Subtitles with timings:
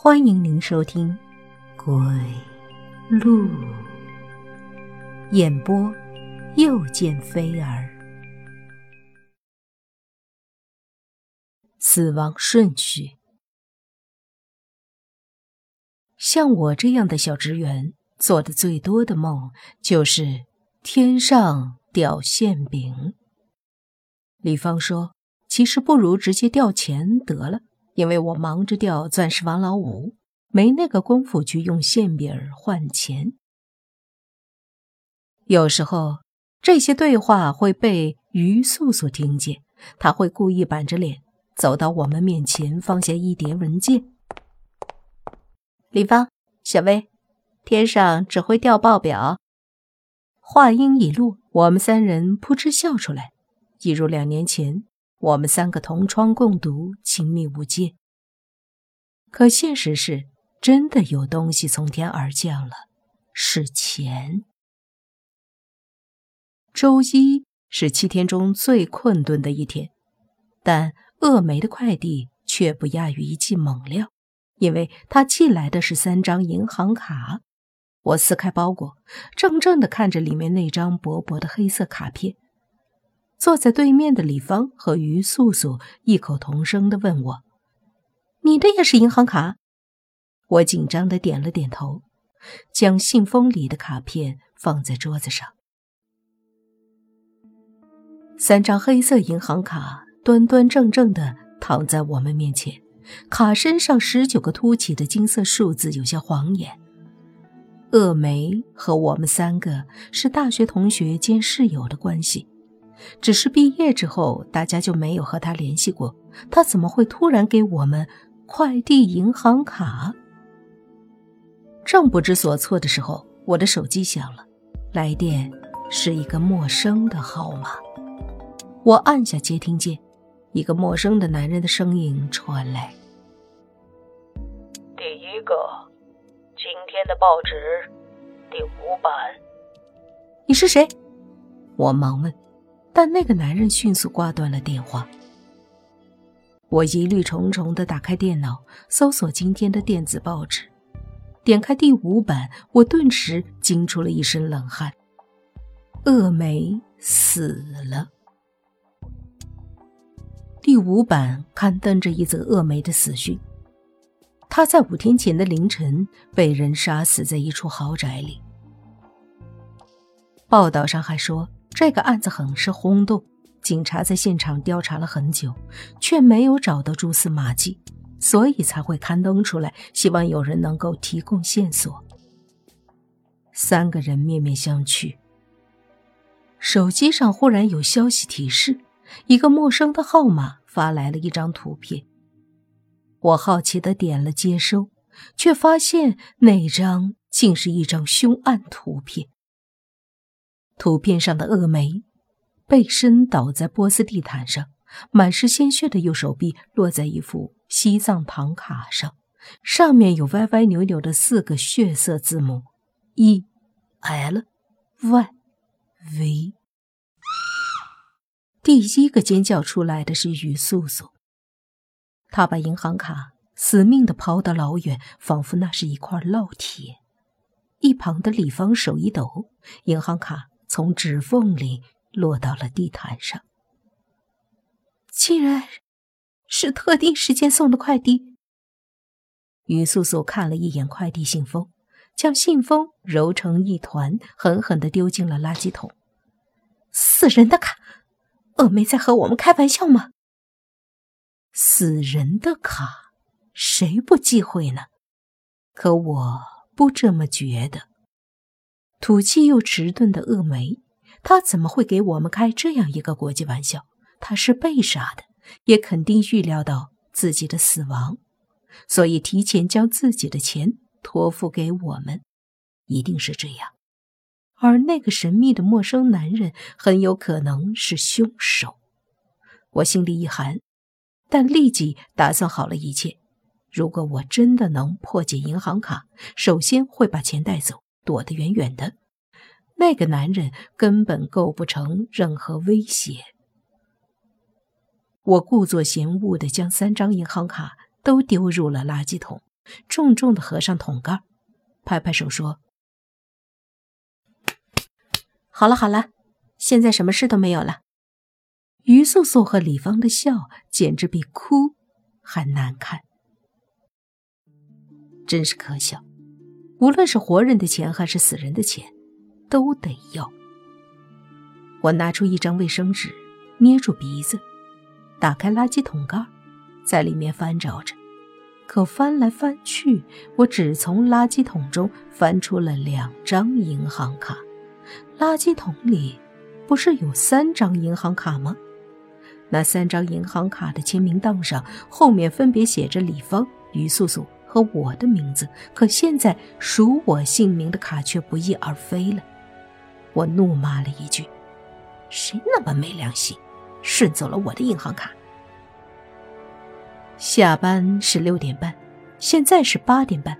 [0.00, 1.08] 欢迎您收听
[1.84, 1.92] 《鬼
[3.18, 3.48] 路》
[5.32, 5.92] 演播，
[6.54, 7.90] 又见菲儿。
[11.80, 13.16] 死亡顺序，
[16.16, 19.50] 像我这样的小职员做的最多的梦
[19.82, 20.44] 就是
[20.84, 23.14] 天上掉馅饼。
[24.36, 25.16] 李芳说
[25.50, 27.62] ：“其实不如直接掉钱得了。”
[27.98, 30.14] 因为我忙着钓钻石王老五，
[30.52, 33.32] 没那个功夫去用馅饼换钱。
[35.46, 36.18] 有时候
[36.62, 39.64] 这些对话会被于素素听见，
[39.98, 41.22] 他会故意板着脸
[41.56, 44.04] 走到我们面前，放下一叠文件。
[45.90, 46.28] 李芳、
[46.62, 47.08] 小薇，
[47.64, 49.40] 天上只会掉报表。
[50.38, 53.32] 话音一落，我们三人扑哧笑出来，
[53.80, 54.84] 一如两年前。
[55.18, 57.94] 我们三个同窗共读，亲密无间。
[59.30, 60.28] 可现实是，
[60.60, 62.74] 真的有东西从天而降了，
[63.32, 64.44] 是钱。
[66.72, 69.90] 周一是七天中最困顿的一天，
[70.62, 74.12] 但鄂梅的快递却不亚于一剂猛料，
[74.58, 77.40] 因为他寄来的是三张银行卡。
[78.02, 78.96] 我撕开包裹，
[79.36, 82.36] 怔怔的看着里面那张薄薄的黑色卡片。
[83.38, 87.38] 坐在对面的李芳和于素素异口同声的问我
[88.42, 89.56] ：“你的也是银行卡？”
[90.48, 92.02] 我紧张的点了点头，
[92.74, 95.46] 将信封里的卡片放在桌子上。
[98.36, 102.82] 三张黑色银行卡端端正正的躺在我们面前，
[103.30, 106.78] 卡身上十九个凸起的金色数字有些晃眼。
[107.92, 112.48] 鄂梅和我们三个是大学同学兼室友的关系。
[113.20, 116.14] 只是毕业之后，大家就没有和他联系过。
[116.50, 118.06] 他怎么会突然给我们
[118.46, 120.14] 快递银行卡？
[121.84, 124.44] 正不知所措的时候，我的手机响了，
[124.92, 125.50] 来电
[125.90, 127.70] 是一个陌生的号码。
[128.84, 129.98] 我按下接听键，
[130.52, 132.92] 一个陌生的男人的声音传来
[134.96, 135.54] ：“第一个，
[136.56, 137.90] 今天的报纸
[138.50, 139.12] 第五版。”
[140.46, 140.86] 你是谁？
[141.76, 142.32] 我忙问。
[143.00, 145.08] 但那个男人迅速挂断了电话。
[146.68, 150.62] 我疑虑重重的打开电脑，搜索今天的电子报纸，
[151.44, 154.92] 点开第五版，我顿时惊出了一身冷汗。
[156.06, 158.08] 恶梅死了。
[160.60, 163.38] 第五版刊登着一则恶梅的死讯：
[164.50, 166.04] 她在五天前的凌晨
[166.34, 168.42] 被人杀死在一处豪宅里。
[170.48, 171.48] 报道上还说。
[171.70, 173.24] 这个案子很是轰动，
[173.62, 175.54] 警察在现场调查了很久，
[176.00, 177.78] 却没有找到蛛丝马迹，
[178.18, 182.04] 所以才会刊登出来，希望有人能够提供线索。
[183.52, 185.16] 三个人面面相觑。
[186.58, 188.80] 手机上忽然有消息提示，
[189.26, 192.04] 一个陌生的号码发来了一张图片。
[193.20, 194.90] 我好奇的点了接收，
[195.36, 199.28] 却发现那张竟是一张凶案图片。
[200.78, 202.02] 图片上的恶梅，
[202.66, 204.66] 背身倒在波斯地毯上，
[205.10, 209.16] 满是鲜血的右手臂落在一副西藏唐卡上，
[209.62, 212.62] 上面有歪歪扭扭的四个血色字母
[213.16, 213.44] ：E
[214.00, 214.44] L
[215.02, 215.30] Y
[216.16, 216.52] V。
[218.62, 221.10] 第一个尖叫出来的是于素素，
[222.30, 226.96] 她把银行卡死命的抛得老远，仿佛那是一块烙铁。
[227.80, 229.50] 一旁的李芳手一抖，
[229.84, 230.48] 银行卡。
[230.68, 233.42] 从指缝里落到了地毯上，
[235.10, 235.66] 竟然
[236.46, 238.36] 是特定时间送的快递。
[239.64, 241.72] 于素素看了一眼快递信封，
[242.14, 245.90] 将信封揉成一团，狠狠的丢进了垃圾桶。
[246.92, 247.76] 死人的卡，
[248.56, 250.10] 峨眉在和我们开玩笑吗？
[251.52, 253.12] 死人的卡，
[253.52, 254.86] 谁不忌讳呢？
[255.74, 256.40] 可我
[256.74, 257.88] 不这么觉得。
[259.00, 260.80] 土气又迟钝的恶梅，
[261.22, 263.86] 他怎么会给我们开这样一个国际玩笑？
[264.20, 265.22] 他是被杀的，
[265.64, 268.18] 也肯定预料到自己的死亡，
[268.88, 270.72] 所以提前将自己的钱
[271.02, 272.22] 托付给我们，
[272.86, 273.68] 一定是这样。
[274.56, 278.78] 而那个神秘的陌生男人很有可能是凶手。
[279.70, 280.58] 我心里一寒，
[281.28, 283.18] 但立即打算好了一切。
[283.70, 287.82] 如果我真的能破解银行卡，首先会把钱带走。
[288.08, 288.94] 躲得远远的，
[289.76, 293.22] 那个男人根本构不成任何威胁。
[295.24, 299.42] 我故作嫌恶的将三张银行卡都丢入了垃圾桶，
[299.86, 301.20] 重重的合上桶盖，
[301.84, 302.60] 拍拍手说
[305.52, 306.08] ：“好了好了，
[306.56, 307.82] 现在什么事都没有了。”
[308.84, 311.74] 于素素和李芳的笑简直比哭
[312.22, 313.02] 还难看，
[315.26, 316.07] 真是可笑。
[316.78, 318.84] 无论是活人的钱还是死人的钱，
[319.48, 320.30] 都得要。
[321.80, 323.12] 我拿出一张卫生纸，
[323.58, 324.38] 捏住鼻子，
[325.18, 326.24] 打开垃圾桶盖，
[326.84, 327.94] 在里面翻找着。
[328.66, 330.02] 可翻来翻去，
[330.36, 334.36] 我只从垃圾桶中翻出了两张银行卡。
[335.18, 336.18] 垃圾桶里
[336.66, 338.56] 不是有三张银行卡吗？
[339.48, 349.22] 那三张银行卡的签名档上，后面分别写着李芳、于素素和我的名字，可现在属我姓名的卡却不翼而飞了。
[350.14, 351.24] 我怒骂了一句
[352.10, 353.36] ：“谁那么没良心，
[353.82, 355.12] 顺走了我的银行卡？”
[357.18, 358.74] 下班是六点半，
[359.18, 360.36] 现在是八点半，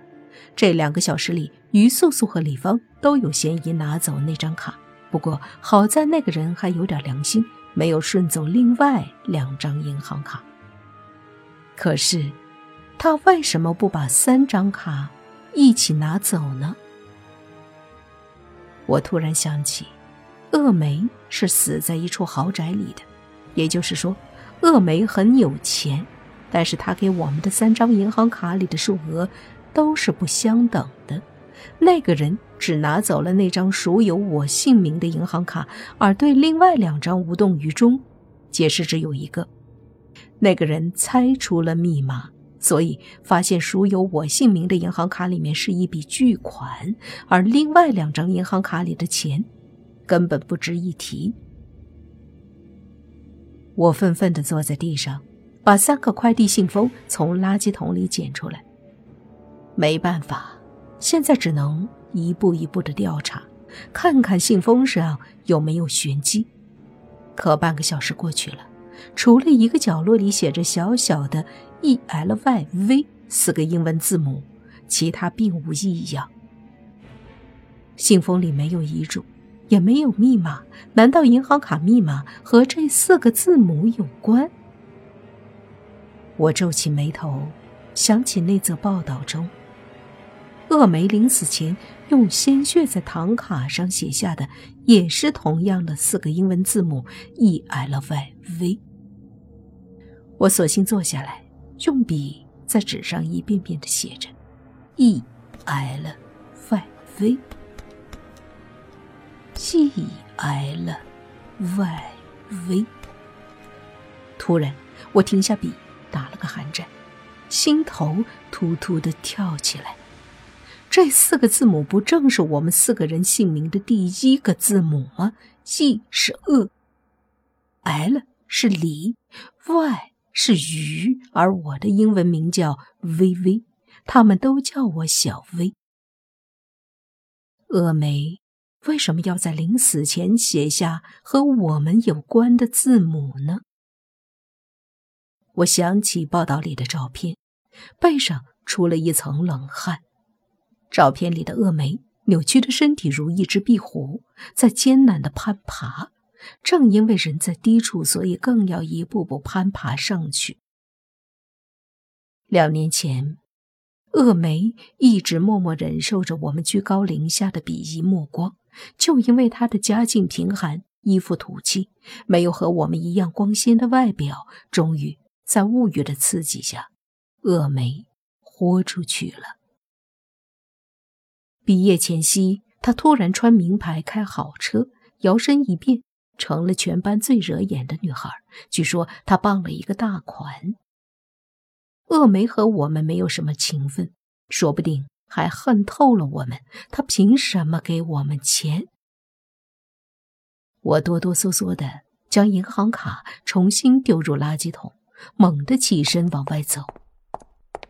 [0.56, 4.75] 这两个小时里，于素素和李芳都有嫌疑拿走那张卡。
[5.11, 7.44] 不过好在那个人还有点良心。
[7.75, 10.43] 没有顺走另外两张银行卡。
[11.76, 12.28] 可是，
[12.99, 15.09] 他为什么不把三张卡
[15.55, 16.75] 一起拿走呢？
[18.87, 19.87] 我突然想起，
[20.50, 23.03] 鄂梅是死在一处豪宅里的，
[23.55, 24.17] 也就是说，
[24.62, 26.05] 鄂梅很有钱，
[26.50, 29.29] 但是他给我们的三张银行卡里的数额
[29.73, 31.23] 都是不相等的。
[31.79, 35.69] 那个人只拿走了那张属有我姓名的银行卡，
[35.99, 38.00] 而对另外两张无动于衷。
[38.50, 39.47] 解释只有一个：
[40.39, 46.94] 那个人猜出了密码，所以发现属有我姓名的银行卡里面是一笔巨款，
[47.26, 49.44] 而另外两张银行卡里的钱
[50.06, 51.34] 根本不值一提。
[53.75, 55.20] 我愤愤地坐在地上，
[55.62, 58.64] 把三个快递信封从垃圾桶里捡出来。
[59.76, 60.52] 没办法。
[61.00, 63.40] 现在只能一步一步的调查，
[63.93, 66.44] 看看信封上有没有玄机。
[67.37, 68.66] 可半个小时过去了，
[69.14, 71.44] 除了一个角落里写着小小的
[71.82, 74.42] “e l y v” 四个英文字母，
[74.86, 76.28] 其他并无异样。
[77.96, 79.25] 信封里没有遗嘱，
[79.69, 80.62] 也没有密码，
[80.94, 84.50] 难道银行卡密码和这四个字母有关？
[86.36, 87.48] 我皱起眉头，
[87.94, 89.48] 想起那则报道中。
[90.70, 91.76] 恶梅临死前
[92.10, 94.48] 用鲜血在唐卡上写下的，
[94.84, 97.04] 也是同样的四个英文字母
[97.36, 98.78] E L Y V。
[100.36, 101.42] 我索性坐下来，
[101.80, 104.28] 用笔在纸上一遍遍的写着
[104.96, 105.22] E
[105.64, 106.06] L
[106.70, 106.82] Y
[107.19, 107.38] V
[109.56, 110.96] E L
[111.58, 112.12] Y
[112.69, 112.86] V。
[114.38, 114.72] 突然，
[115.12, 115.72] 我停下笔，
[116.10, 116.86] 打了个寒战，
[117.48, 119.96] 心头突突的跳起来。
[120.88, 125.34] 这四个字母不正是我们四个人姓名的第一个字母吗
[125.64, 126.70] ？G 是鄂
[127.82, 129.16] ，L 是离
[129.66, 133.64] ，Y 是鱼，而我的英文名叫微微，
[134.05, 135.75] 他们都叫我小薇。
[137.67, 138.38] 峨眉
[138.87, 143.62] 为什么要在临死前写下和我们有关的字母呢？
[145.55, 147.37] 我想起报道里的照片，
[147.99, 150.02] 背上出了一层冷汗。
[150.88, 154.23] 照片里的峨眉扭曲的身体如一只壁虎，
[154.54, 156.12] 在艰难的攀爬。
[156.62, 160.59] 正因为人在低处，所以更要一步步攀爬上去。
[162.47, 163.37] 两年前，
[164.12, 168.57] 峨眉一直默默忍受着我们居高临下的鄙夷目光，
[168.97, 171.90] 就因为她的家境贫寒，衣服土气，
[172.26, 174.47] 没有和我们一样光鲜的外表。
[174.71, 176.88] 终于在物欲的刺激下，
[177.42, 178.07] 峨眉
[178.40, 179.59] 豁出去了。
[181.64, 186.02] 毕业前夕，她突然穿名牌，开好车，摇身一变
[186.38, 188.30] 成了全班最惹眼的女孩。
[188.71, 190.75] 据说她傍了一个大款。
[192.07, 194.12] 恶梅和我们没有什么情分，
[194.49, 196.61] 说不定还恨透了我们。
[196.90, 198.87] 她凭什么给我们钱？
[200.80, 204.95] 我哆哆嗦嗦的将银行卡重新丢入垃圾桶，
[205.37, 206.83] 猛地起身往外走。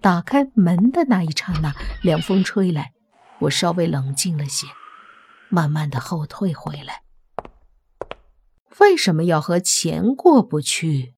[0.01, 2.93] 打开门的那一刹那，凉风吹来。
[3.41, 4.67] 我稍微冷静了些，
[5.49, 7.03] 慢慢的后退回来。
[8.81, 11.15] 为什么要和钱过不去？